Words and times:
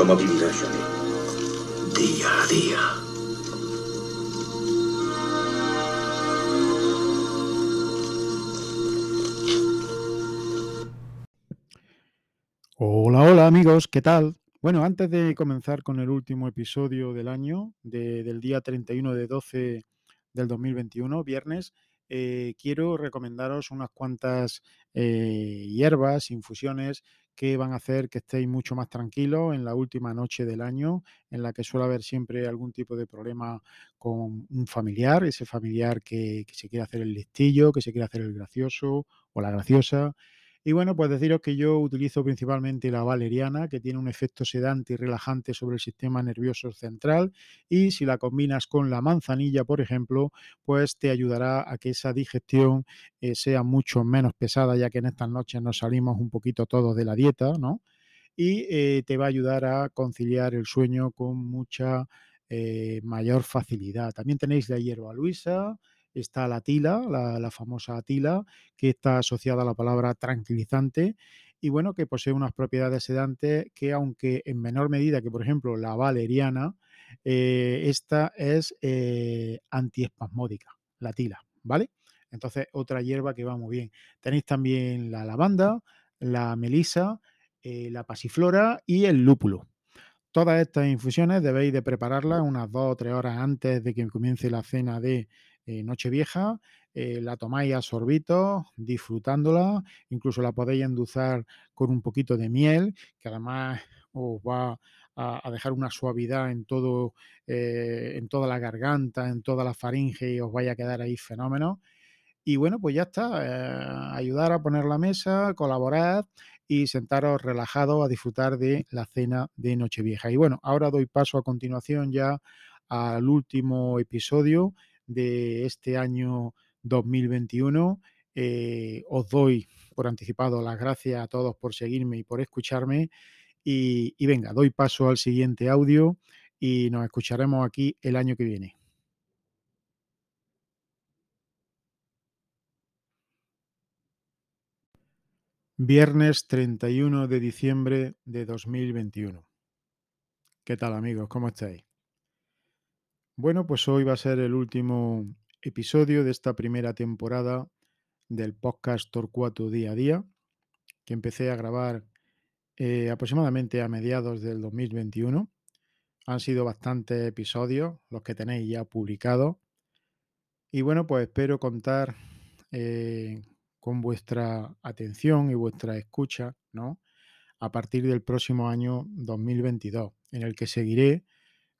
¿Cómo 0.00 0.16
vivirá 0.16 0.48
Johnny? 0.50 0.82
Día 1.94 2.42
a 2.42 2.46
día. 2.46 2.80
Hola, 12.76 13.22
hola 13.30 13.46
amigos, 13.46 13.88
¿qué 13.88 14.00
tal? 14.00 14.36
Bueno, 14.62 14.84
antes 14.84 15.10
de 15.10 15.34
comenzar 15.34 15.82
con 15.82 16.00
el 16.00 16.08
último 16.08 16.48
episodio 16.48 17.12
del 17.12 17.28
año, 17.28 17.74
de- 17.82 18.22
del 18.24 18.40
día 18.40 18.62
31 18.62 19.14
de 19.14 19.26
12 19.26 19.82
del 20.32 20.48
2021, 20.48 21.22
viernes, 21.24 21.74
eh, 22.08 22.54
quiero 22.58 22.96
recomendaros 22.96 23.70
unas 23.70 23.90
cuantas 23.92 24.62
eh, 24.94 25.66
hierbas, 25.68 26.30
infusiones 26.30 27.02
que 27.40 27.56
van 27.56 27.72
a 27.72 27.76
hacer 27.76 28.10
que 28.10 28.18
estéis 28.18 28.46
mucho 28.46 28.74
más 28.74 28.90
tranquilos 28.90 29.54
en 29.54 29.64
la 29.64 29.74
última 29.74 30.12
noche 30.12 30.44
del 30.44 30.60
año, 30.60 31.02
en 31.30 31.42
la 31.42 31.54
que 31.54 31.64
suele 31.64 31.86
haber 31.86 32.02
siempre 32.02 32.46
algún 32.46 32.70
tipo 32.70 32.94
de 32.96 33.06
problema 33.06 33.62
con 33.96 34.46
un 34.50 34.66
familiar, 34.66 35.24
ese 35.24 35.46
familiar 35.46 36.02
que, 36.02 36.44
que 36.46 36.54
se 36.54 36.68
quiere 36.68 36.82
hacer 36.82 37.00
el 37.00 37.14
listillo, 37.14 37.72
que 37.72 37.80
se 37.80 37.92
quiere 37.92 38.04
hacer 38.04 38.20
el 38.20 38.34
gracioso 38.34 39.06
o 39.32 39.40
la 39.40 39.50
graciosa. 39.50 40.14
Y 40.64 40.72
bueno, 40.72 40.94
pues 40.94 41.08
deciros 41.10 41.40
que 41.40 41.56
yo 41.56 41.78
utilizo 41.78 42.22
principalmente 42.22 42.90
la 42.90 43.02
valeriana, 43.02 43.68
que 43.68 43.80
tiene 43.80 43.98
un 43.98 44.08
efecto 44.08 44.44
sedante 44.44 44.92
y 44.92 44.96
relajante 44.96 45.54
sobre 45.54 45.74
el 45.76 45.80
sistema 45.80 46.22
nervioso 46.22 46.70
central, 46.72 47.32
y 47.68 47.90
si 47.92 48.04
la 48.04 48.18
combinas 48.18 48.66
con 48.66 48.90
la 48.90 49.00
manzanilla, 49.00 49.64
por 49.64 49.80
ejemplo, 49.80 50.32
pues 50.64 50.96
te 50.98 51.10
ayudará 51.10 51.70
a 51.70 51.78
que 51.78 51.90
esa 51.90 52.12
digestión 52.12 52.84
eh, 53.22 53.34
sea 53.34 53.62
mucho 53.62 54.04
menos 54.04 54.34
pesada, 54.34 54.76
ya 54.76 54.90
que 54.90 54.98
en 54.98 55.06
estas 55.06 55.30
noches 55.30 55.62
nos 55.62 55.78
salimos 55.78 56.18
un 56.20 56.28
poquito 56.30 56.66
todos 56.66 56.94
de 56.94 57.04
la 57.06 57.14
dieta, 57.14 57.52
¿no? 57.58 57.80
Y 58.36 58.66
eh, 58.70 59.02
te 59.06 59.16
va 59.16 59.26
a 59.26 59.28
ayudar 59.28 59.64
a 59.64 59.88
conciliar 59.90 60.54
el 60.54 60.66
sueño 60.66 61.12
con 61.12 61.36
mucha 61.36 62.06
eh, 62.48 63.00
mayor 63.04 63.42
facilidad. 63.44 64.12
También 64.12 64.38
tenéis 64.38 64.68
la 64.68 64.78
hierba 64.78 65.12
luisa, 65.14 65.78
está 66.14 66.48
la 66.48 66.60
tila, 66.60 67.02
la, 67.08 67.38
la 67.38 67.50
famosa 67.50 68.00
tila, 68.02 68.44
que 68.76 68.90
está 68.90 69.18
asociada 69.18 69.62
a 69.62 69.64
la 69.64 69.74
palabra 69.74 70.14
tranquilizante 70.14 71.16
y 71.60 71.68
bueno, 71.68 71.94
que 71.94 72.06
posee 72.06 72.32
unas 72.32 72.52
propiedades 72.52 73.04
sedantes 73.04 73.66
que 73.74 73.92
aunque 73.92 74.42
en 74.44 74.60
menor 74.60 74.88
medida 74.88 75.20
que 75.20 75.30
por 75.30 75.42
ejemplo 75.42 75.76
la 75.76 75.94
valeriana, 75.94 76.74
eh, 77.24 77.82
esta 77.86 78.32
es 78.36 78.74
eh, 78.80 79.60
antiespasmódica, 79.70 80.70
la 80.98 81.12
tila, 81.12 81.40
¿vale? 81.62 81.90
Entonces 82.30 82.66
otra 82.72 83.02
hierba 83.02 83.34
que 83.34 83.44
va 83.44 83.56
muy 83.56 83.76
bien. 83.76 83.92
Tenéis 84.20 84.44
también 84.44 85.10
la 85.10 85.24
lavanda, 85.24 85.80
la 86.18 86.56
melisa, 86.56 87.20
eh, 87.62 87.90
la 87.90 88.04
pasiflora 88.04 88.80
y 88.86 89.04
el 89.04 89.24
lúpulo. 89.24 89.68
Todas 90.32 90.60
estas 90.62 90.86
infusiones 90.86 91.42
debéis 91.42 91.72
de 91.72 91.82
prepararlas 91.82 92.40
unas 92.40 92.70
dos 92.70 92.92
o 92.92 92.96
tres 92.96 93.12
horas 93.12 93.36
antes 93.38 93.82
de 93.82 93.94
que 93.94 94.06
comience 94.06 94.48
la 94.48 94.62
cena 94.62 95.00
de 95.00 95.28
eh, 95.70 95.84
Nochevieja. 95.84 96.58
Eh, 96.92 97.20
la 97.20 97.36
tomáis 97.36 97.74
a 97.74 97.82
sorbitos, 97.82 98.66
disfrutándola. 98.76 99.84
Incluso 100.08 100.42
la 100.42 100.50
podéis 100.52 100.82
endulzar 100.82 101.44
con 101.74 101.90
un 101.90 102.02
poquito 102.02 102.36
de 102.36 102.48
miel, 102.48 102.94
que 103.20 103.28
además 103.28 103.80
os 104.12 104.40
va 104.40 104.78
a, 105.14 105.50
dejar 105.52 105.72
una 105.72 105.90
suavidad 105.90 106.50
en 106.50 106.64
todo, 106.64 107.14
eh, 107.46 108.14
en 108.16 108.28
toda 108.28 108.48
la 108.48 108.58
garganta, 108.58 109.28
en 109.28 109.42
toda 109.42 109.62
la 109.62 109.74
faringe 109.74 110.32
y 110.32 110.40
os 110.40 110.52
vaya 110.52 110.72
a 110.72 110.76
quedar 110.76 111.00
ahí 111.02 111.16
fenómeno. 111.16 111.80
Y 112.42 112.56
bueno, 112.56 112.80
pues 112.80 112.94
ya 112.96 113.02
está, 113.02 114.16
ayudar 114.16 114.50
a 114.52 114.62
poner 114.62 114.84
la 114.84 114.98
mesa, 114.98 115.54
colaborar 115.54 116.24
y 116.66 116.86
sentaros 116.88 117.42
relajados 117.42 118.04
a 118.04 118.08
disfrutar 118.08 118.58
de 118.58 118.86
la 118.90 119.06
cena 119.06 119.48
de 119.56 119.76
Nochevieja. 119.76 120.30
Y 120.32 120.36
bueno, 120.36 120.58
ahora 120.62 120.90
doy 120.90 121.06
paso 121.06 121.38
a 121.38 121.42
continuación 121.42 122.10
ya 122.10 122.38
al 122.88 123.28
último 123.28 124.00
episodio 124.00 124.74
de 125.10 125.66
este 125.66 125.96
año 125.98 126.54
2021. 126.82 128.00
Eh, 128.34 129.02
os 129.08 129.28
doy 129.28 129.68
por 129.94 130.06
anticipado 130.06 130.62
las 130.62 130.78
gracias 130.78 131.20
a 131.22 131.26
todos 131.28 131.56
por 131.56 131.74
seguirme 131.74 132.18
y 132.18 132.24
por 132.24 132.40
escucharme. 132.40 133.10
Y, 133.64 134.14
y 134.16 134.26
venga, 134.26 134.52
doy 134.52 134.70
paso 134.70 135.08
al 135.08 135.18
siguiente 135.18 135.68
audio 135.68 136.16
y 136.58 136.90
nos 136.90 137.04
escucharemos 137.04 137.66
aquí 137.66 137.96
el 138.02 138.16
año 138.16 138.36
que 138.36 138.44
viene. 138.44 138.76
Viernes 145.76 146.46
31 146.46 147.26
de 147.26 147.40
diciembre 147.40 148.14
de 148.24 148.44
2021. 148.44 149.44
¿Qué 150.64 150.76
tal 150.76 150.92
amigos? 150.94 151.26
¿Cómo 151.28 151.48
estáis? 151.48 151.89
Bueno, 153.42 153.66
pues 153.66 153.88
hoy 153.88 154.04
va 154.04 154.12
a 154.12 154.18
ser 154.18 154.38
el 154.38 154.52
último 154.52 155.24
episodio 155.62 156.24
de 156.24 156.30
esta 156.30 156.54
primera 156.54 156.92
temporada 156.92 157.66
del 158.28 158.54
podcast 158.54 159.10
Torcuato 159.10 159.70
Día 159.70 159.92
a 159.92 159.94
Día, 159.94 160.24
que 161.06 161.14
empecé 161.14 161.50
a 161.50 161.56
grabar 161.56 162.04
eh, 162.76 163.08
aproximadamente 163.08 163.80
a 163.80 163.88
mediados 163.88 164.42
del 164.42 164.60
2021. 164.60 165.50
Han 166.26 166.40
sido 166.40 166.66
bastantes 166.66 167.26
episodios 167.26 167.98
los 168.10 168.20
que 168.20 168.34
tenéis 168.34 168.68
ya 168.68 168.84
publicados. 168.84 169.56
Y 170.70 170.82
bueno, 170.82 171.06
pues 171.06 171.22
espero 171.22 171.58
contar 171.58 172.16
eh, 172.72 173.40
con 173.78 174.02
vuestra 174.02 174.76
atención 174.82 175.50
y 175.50 175.54
vuestra 175.54 175.96
escucha, 175.96 176.58
¿no? 176.72 177.00
A 177.58 177.72
partir 177.72 178.06
del 178.06 178.20
próximo 178.20 178.68
año 178.68 179.06
2022, 179.08 180.12
en 180.30 180.42
el 180.42 180.54
que 180.54 180.66
seguiré 180.66 181.24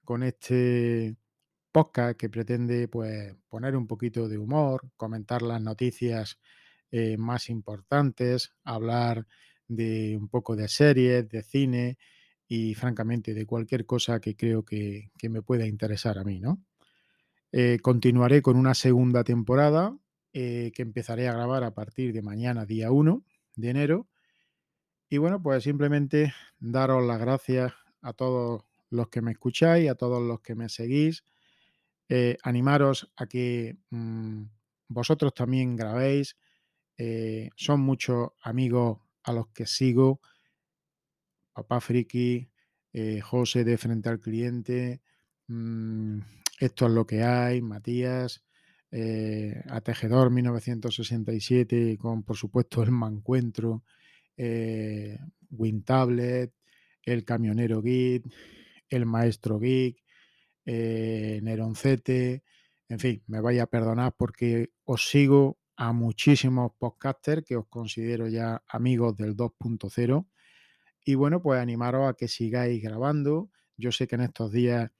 con 0.06 0.22
este 0.22 1.19
podcast 1.70 2.19
que 2.19 2.28
pretende 2.28 2.88
pues 2.88 3.34
poner 3.48 3.76
un 3.76 3.86
poquito 3.86 4.28
de 4.28 4.38
humor, 4.38 4.91
comentar 4.97 5.42
las 5.42 5.60
noticias 5.60 6.38
eh, 6.91 7.16
más 7.16 7.48
importantes, 7.50 8.53
hablar 8.64 9.26
de 9.69 10.16
un 10.16 10.28
poco 10.28 10.56
de 10.56 10.69
series, 10.69 11.28
de 11.28 11.42
cine 11.42 11.98
y 12.48 12.75
francamente 12.75 13.32
de 13.32 13.47
cualquier 13.47 13.86
cosa 13.86 14.20
que 14.20 14.36
creo 14.36 14.64
que, 14.64 15.10
me 15.28 15.42
pueda 15.42 15.66
interesar 15.66 16.19
a 16.19 16.25
mí, 16.25 16.41
¿no? 16.41 16.60
Eh, 17.53 17.78
continuaré 17.81 18.42
con 18.42 18.56
una 18.56 18.75
segunda 18.75 19.22
temporada 19.22 19.97
eh, 20.32 20.72
que 20.75 20.82
empezaré 20.82 21.28
a 21.28 21.32
grabar 21.32 21.64
a 21.64 21.75
partir 21.75 22.12
de 22.12 22.22
mañana, 22.22 22.66
día 22.66 22.91
1 22.91 23.25
de 23.56 23.70
enero. 23.70 24.08
Y 25.08 25.19
bueno, 25.19 25.42
pues 25.42 25.64
simplemente 25.64 26.32
daros 26.58 27.04
las 27.04 27.20
gracias 27.20 27.72
a 28.02 28.12
todos 28.12 28.64
los 28.91 29.08
que 29.08 29.22
me 29.22 29.32
escucháis, 29.32 29.88
a 29.91 29.94
todos 29.94 30.22
los 30.22 30.41
que 30.41 30.54
me 30.54 30.69
seguís. 30.69 31.25
Eh, 32.12 32.37
animaros 32.43 33.09
a 33.16 33.26
que 33.26 33.76
mm, 33.91 34.43
vosotros 34.88 35.32
también 35.32 35.76
grabéis. 35.76 36.37
Eh, 36.98 37.50
son 37.56 37.81
muchos 37.81 38.31
amigos 38.43 38.98
a 39.22 39.32
los 39.32 39.48
que 39.50 39.65
sigo. 39.65 40.20
Papá 41.53 41.81
Friki, 41.81 42.50
eh, 42.93 43.20
José 43.20 43.62
de 43.65 43.78
Frente 43.78 44.09
al 44.09 44.20
Cliente, 44.20 45.00
mm, 45.47 46.19
Esto 46.59 46.87
es 46.87 46.93
lo 46.93 47.06
que 47.06 47.22
hay, 47.22 47.62
Matías, 47.62 48.43
eh, 48.91 49.62
a 49.69 49.81
Tejedor 49.81 50.31
1967, 50.31 51.97
con 51.97 52.22
por 52.25 52.37
supuesto 52.37 52.82
el 52.82 52.91
Mancuentro, 52.91 53.84
WinTablet, 55.50 56.53
el 57.03 57.25
Camionero 57.25 57.81
Geek, 57.82 58.25
el 58.88 59.06
Maestro 59.06 59.59
Geek, 59.59 60.03
eh, 60.66 61.41
Neroncete, 61.43 62.43
en 62.88 62.98
fin, 62.98 63.22
me 63.26 63.41
vaya 63.41 63.65
a 63.65 63.66
perdonar 63.66 64.15
porque 64.16 64.71
os 64.84 65.09
sigo 65.09 65.59
a 65.76 65.93
muchísimos 65.93 66.72
podcasters 66.78 67.44
que 67.44 67.56
os 67.56 67.66
considero 67.69 68.28
ya 68.28 68.62
amigos 68.69 69.16
del 69.16 69.37
2.0 69.37 70.26
y 71.04 71.15
bueno, 71.15 71.43
pues 71.43 71.60
animaros 71.60 72.09
a 72.09 72.15
que 72.15 72.28
sigáis 72.28 72.82
grabando. 72.82 73.50
Yo 73.76 73.93
sé 73.93 74.06
que 74.06 74.17
en 74.17 74.23
estos 74.23 74.52
días 74.52 74.90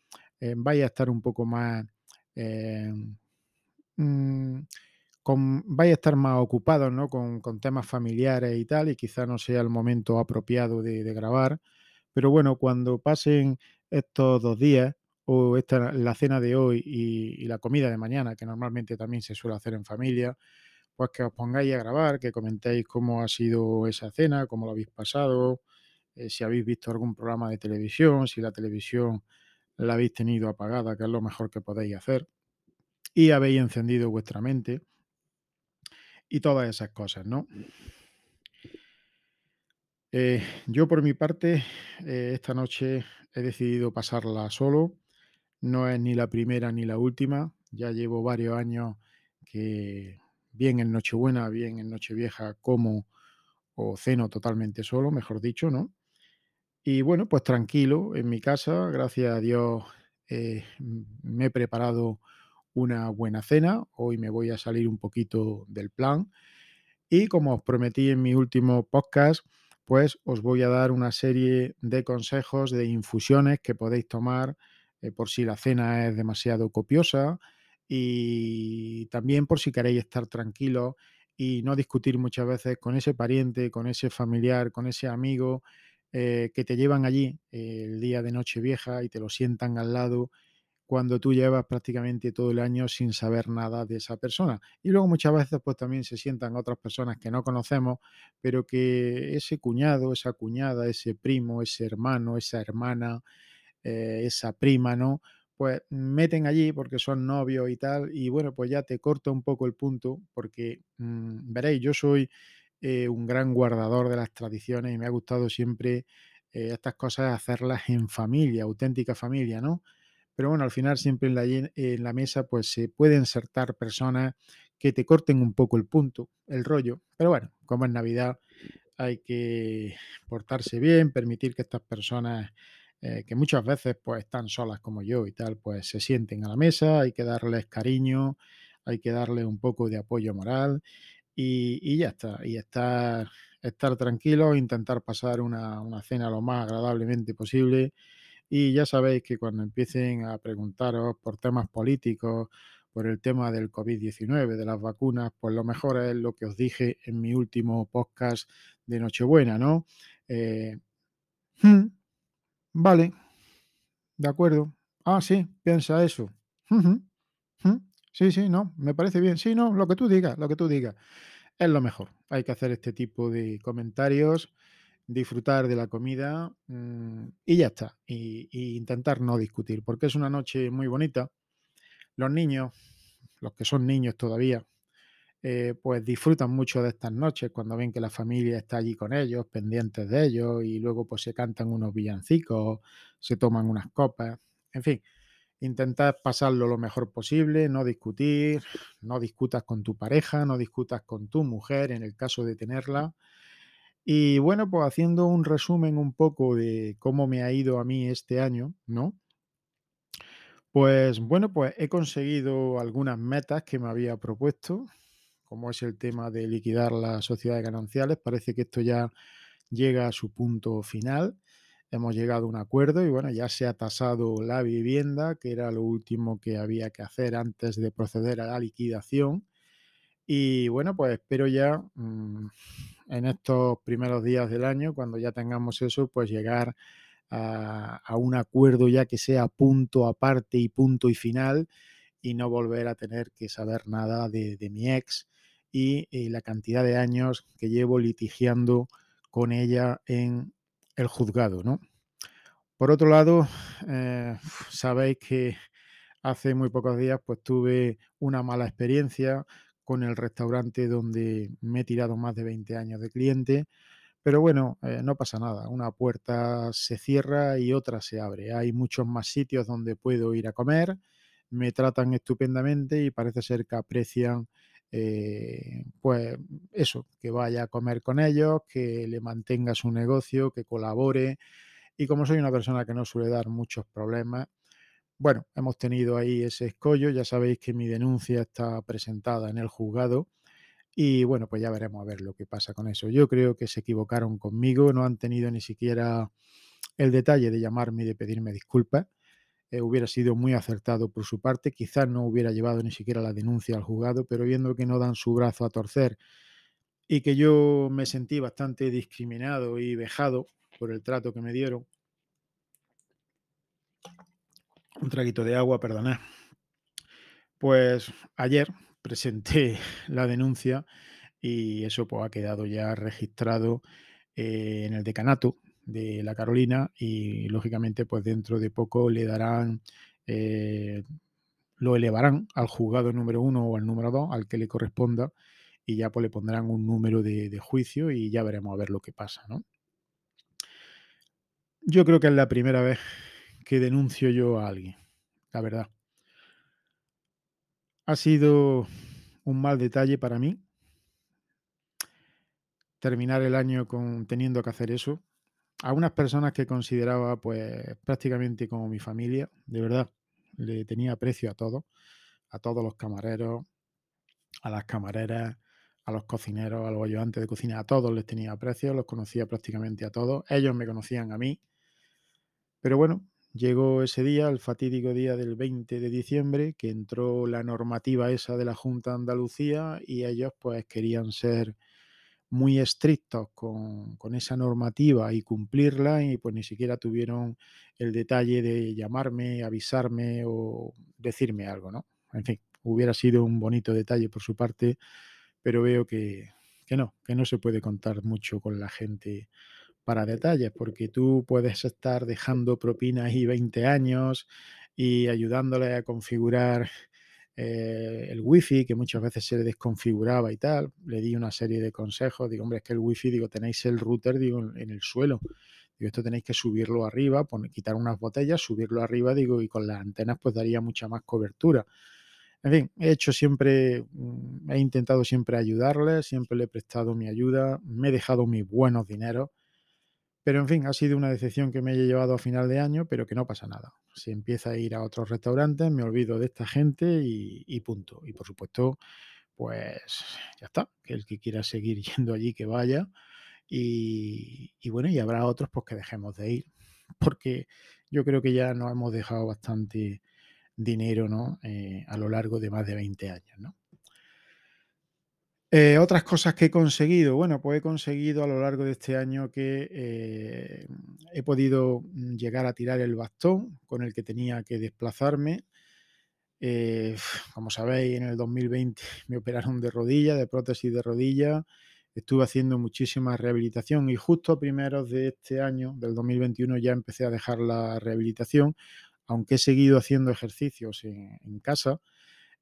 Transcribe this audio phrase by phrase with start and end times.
[0.40, 1.84] eh, vais a estar un poco más...
[2.34, 2.93] eh,
[3.96, 4.61] mm,
[5.23, 7.08] con, vais a estar más ocupados ¿no?
[7.08, 11.14] con, con temas familiares y tal, y quizá no sea el momento apropiado de, de
[11.14, 11.61] grabar.
[12.12, 13.58] Pero bueno, cuando pasen
[13.90, 14.94] estos dos días,
[15.26, 19.34] o esta, la cena de hoy y, la comida de mañana, que normalmente también se
[19.34, 20.37] suele hacer en familia,
[20.96, 24.72] pues que os pongáis a grabar, que comentéis cómo ha sido esa cena, cómo lo
[24.72, 25.62] habéis pasado,
[26.14, 29.22] eh, si habéis visto algún programa de televisión, si la televisión
[29.76, 32.28] la habéis tenido apagada, que es lo mejor que podéis hacer,
[33.14, 34.82] y habéis encendido vuestra mente
[36.28, 37.46] y todas esas cosas, ¿no?
[40.12, 41.64] Eh, yo por mi parte,
[42.05, 45.00] eh, esta noche he decidido pasarla solo.
[45.60, 47.52] No es ni la primera ni la última.
[47.70, 48.96] Ya llevo varios años
[49.44, 50.18] que
[50.52, 53.06] bien en Nochebuena, bien en Nochevieja como
[53.74, 55.92] o ceno totalmente solo, mejor dicho, ¿no?
[56.84, 59.84] Y bueno, pues tranquilo en mi casa, gracias a Dios,
[60.28, 60.64] eh,
[61.22, 62.20] me he preparado
[62.74, 63.84] una buena cena.
[63.96, 66.30] Hoy me voy a salir un poquito del plan
[67.08, 69.44] y como os prometí en mi último podcast,
[69.84, 74.56] pues os voy a dar una serie de consejos de infusiones que podéis tomar
[75.02, 77.38] eh, por si la cena es demasiado copiosa
[77.88, 80.94] y también por si queréis estar tranquilos
[81.37, 85.62] y no discutir muchas veces con ese pariente, con ese familiar, con ese amigo
[86.12, 89.93] eh, que te llevan allí eh, el día de Nochevieja y te lo sientan al
[89.93, 90.31] lado
[90.87, 94.61] cuando tú llevas prácticamente todo el año sin saber nada de esa persona.
[94.82, 97.99] Y luego muchas veces pues también se sientan otras personas que no conocemos,
[98.41, 103.23] pero que ese cuñado, esa cuñada, ese primo, ese hermano, esa hermana,
[103.85, 105.23] eh, esa prima, ¿no?
[105.56, 109.43] Pues meten allí porque son novios y tal, y bueno, pues ya te corta un
[109.43, 112.31] poco el punto, porque mm, veréis, yo soy
[112.81, 116.06] eh, un gran guardador de las tradiciones y me ha gustado siempre
[116.53, 119.82] eh, estas cosas hacerlas en familia, auténtica familia, ¿no?
[120.35, 123.75] Pero bueno, al final siempre en la, lle- en la mesa pues se pueden insertar
[123.77, 124.35] personas
[124.79, 127.00] que te corten un poco el punto, el rollo.
[127.17, 128.41] Pero bueno, como es Navidad,
[128.97, 129.97] hay que
[130.27, 132.53] portarse bien, permitir que estas personas,
[133.02, 136.49] eh, que muchas veces pues están solas como yo y tal, pues se sienten a
[136.49, 138.37] la mesa, hay que darles cariño,
[138.85, 140.82] hay que darles un poco de apoyo moral
[141.35, 142.41] y, ya está.
[142.44, 143.29] Y estar,
[143.62, 147.93] estar tranquilos, intentar pasar una, una cena lo más agradablemente posible
[148.50, 152.49] y ya sabéis que cuando empiecen a preguntaros por temas políticos,
[152.93, 156.56] por el tema del COVID-19, de las vacunas, pues lo mejor es lo que os
[156.56, 158.50] dije en mi último podcast
[158.87, 159.87] de Nochebuena, ¿no?
[160.26, 160.76] Eh,
[161.62, 161.87] "Mm,
[162.72, 163.12] vale,
[164.17, 164.72] de acuerdo.
[165.05, 166.31] Ah, sí, piensa eso.
[168.12, 169.38] Sí, sí, no, me parece bien.
[169.38, 170.94] Sí, no, lo que tú digas, lo que tú digas.
[171.58, 172.11] Es lo mejor.
[172.28, 174.52] Hay que hacer este tipo de comentarios
[175.06, 177.99] disfrutar de la comida mm, y ya está.
[178.06, 181.28] Y intentar no discutir, porque es una noche muy bonita.
[182.17, 182.72] Los niños,
[183.40, 184.64] los que son niños todavía,
[185.42, 189.12] eh, pues disfrutan mucho de estas noches cuando ven que la familia está allí con
[189.12, 192.81] ellos, pendientes de ellos, y luego pues se cantan unos villancicos,
[193.19, 194.38] se toman unas copas,
[194.72, 195.02] en fin.
[195.60, 198.62] Intentar pasarlo lo mejor posible, no discutir,
[199.02, 203.14] no discutas con tu pareja, no discutas con tu mujer en el caso de tenerla,
[204.04, 208.08] y bueno, pues haciendo un resumen un poco de cómo me ha ido a mí
[208.08, 209.14] este año, ¿no?
[210.72, 214.86] Pues bueno, pues he conseguido algunas metas que me había propuesto,
[215.50, 218.19] como es el tema de liquidar las sociedades gananciales.
[218.19, 219.11] Parece que esto ya
[219.69, 221.37] llega a su punto final.
[221.91, 225.73] Hemos llegado a un acuerdo y bueno, ya se ha tasado la vivienda, que era
[225.73, 229.44] lo último que había que hacer antes de proceder a la liquidación.
[230.25, 232.46] Y bueno, pues espero ya mm,
[233.08, 236.76] en estos primeros días del año, cuando ya tengamos eso, pues llegar
[237.29, 241.69] a, un acuerdo ya que sea punto aparte y punto y final
[242.23, 245.26] y no volver a tener que saber nada de mi ex
[245.72, 248.88] y, y la cantidad de años que llevo litigiando
[249.31, 250.52] con ella en
[250.96, 251.81] el juzgado, ¿no?
[252.81, 253.46] Por otro lado,
[253.88, 254.38] eh,
[254.70, 255.56] sabéis que
[256.22, 259.44] hace muy pocos días pues tuve una mala experiencia
[259.84, 263.67] con el restaurante donde me he tirado más de 20 años de cliente,
[264.22, 268.55] pero bueno, eh, no pasa nada, una puerta se cierra y otra se abre.
[268.55, 270.96] Hay muchos más sitios donde puedo ir a comer,
[271.50, 274.48] me tratan estupendamente y parece ser que aprecian
[274.93, 276.39] eh, pues
[276.73, 281.39] eso, que vaya a comer con ellos, que le mantenga su negocio, que colabore
[281.97, 284.49] y como soy una persona que no suele dar muchos problemas,
[285.19, 289.69] bueno, hemos tenido ahí ese escollo, ya sabéis que mi denuncia está presentada en el
[289.69, 290.29] juzgado
[290.94, 293.09] y bueno, pues ya veremos a ver lo que pasa con eso.
[293.11, 296.31] Yo creo que se equivocaron conmigo, no han tenido ni siquiera
[296.99, 299.06] el detalle de llamarme y de pedirme disculpas.
[299.70, 303.32] Eh, hubiera sido muy acertado por su parte, quizás no hubiera llevado ni siquiera la
[303.32, 306.19] denuncia al juzgado, pero viendo que no dan su brazo a torcer
[307.06, 310.48] y que yo me sentí bastante discriminado y vejado
[310.79, 311.86] por el trato que me dieron,
[315.00, 316.19] un traguito de agua, perdonad.
[317.58, 318.69] Pues ayer
[319.03, 320.84] presenté la denuncia
[321.41, 323.82] y eso pues, ha quedado ya registrado
[324.34, 325.58] eh, en el decanato
[325.91, 329.81] de la Carolina y lógicamente pues dentro de poco le darán,
[330.27, 331.05] eh,
[331.77, 335.32] lo elevarán al juzgado número uno o al número dos, al que le corresponda
[335.85, 338.91] y ya pues le pondrán un número de, de juicio y ya veremos a ver
[338.91, 339.65] lo que pasa, ¿no?
[341.82, 342.99] Yo creo que es la primera vez
[343.65, 344.97] que denuncio yo a alguien,
[345.53, 345.91] la verdad.
[348.06, 348.87] Ha sido
[349.44, 350.59] un mal detalle para mí
[353.01, 355.23] terminar el año con teniendo que hacer eso.
[355.82, 360.10] A unas personas que consideraba, pues, prácticamente como mi familia, de verdad,
[360.56, 361.84] le tenía aprecio a todos,
[362.51, 363.65] a todos los camareros,
[364.63, 365.58] a las camareras,
[366.05, 369.46] a los cocineros, a los ayudantes de cocina, a todos les tenía aprecio, los conocía
[369.46, 371.60] prácticamente a todos, ellos me conocían a mí.
[372.82, 377.63] Pero bueno, llegó ese día, el fatídico día del 20 de diciembre, que entró la
[377.63, 381.77] normativa esa de la Junta de Andalucía y ellos pues querían ser
[382.50, 387.56] muy estrictos con, con esa normativa y cumplirla y pues ni siquiera tuvieron
[387.98, 392.06] el detalle de llamarme, avisarme o decirme algo, ¿no?
[392.32, 394.98] En fin, hubiera sido un bonito detalle por su parte,
[395.62, 396.50] pero veo que,
[396.86, 399.48] que no, que no se puede contar mucho con la gente
[400.04, 404.48] para detalles, porque tú puedes estar dejando propinas ahí 20 años
[404.96, 406.90] y ayudándole a configurar
[407.62, 410.93] eh, el wifi, que muchas veces se desconfiguraba y tal.
[411.05, 412.50] Le di una serie de consejos.
[412.50, 415.40] Digo, hombre, es que el wifi, digo, tenéis el router, digo, en, en el suelo.
[415.98, 419.86] Digo, esto tenéis que subirlo arriba, poner, quitar unas botellas, subirlo arriba, digo, y con
[419.86, 421.84] las antenas pues daría mucha más cobertura.
[422.62, 427.29] En fin, he hecho siempre, mm, he intentado siempre ayudarle, siempre le he prestado mi
[427.29, 429.50] ayuda, me he dejado mis buenos dineros
[430.43, 433.06] pero en fin, ha sido una decepción que me haya llevado a final de año,
[433.06, 433.93] pero que no pasa nada.
[434.15, 438.23] Si empieza a ir a otros restaurantes, me olvido de esta gente y, punto.
[438.25, 438.99] Y por supuesto,
[439.55, 440.03] pues
[440.61, 440.89] ya está.
[441.03, 443.09] Que el que quiera seguir yendo allí, que vaya.
[443.69, 446.67] Y, y bueno, y habrá otros pues que dejemos de ir.
[447.19, 447.67] Porque
[448.11, 450.23] yo creo que ya nos hemos dejado bastante
[450.77, 451.59] dinero, ¿no?
[451.63, 453.77] Eh, a lo largo de más de 20 años, ¿no?
[455.72, 459.17] Eh, otras cosas que he conseguido, bueno, pues he conseguido a lo largo de este
[459.17, 460.86] año que eh,
[461.32, 465.65] he podido mm, llegar a tirar el bastón con el que tenía que desplazarme.
[466.60, 467.17] Eh,
[467.55, 471.65] como sabéis, en el 2020 me operaron de rodilla, de prótesis de rodilla.
[472.15, 477.24] Estuve haciendo muchísima rehabilitación y justo a primeros de este año, del 2021, ya empecé
[477.27, 478.74] a dejar la rehabilitación,
[479.29, 482.00] aunque he seguido haciendo ejercicios en, en casa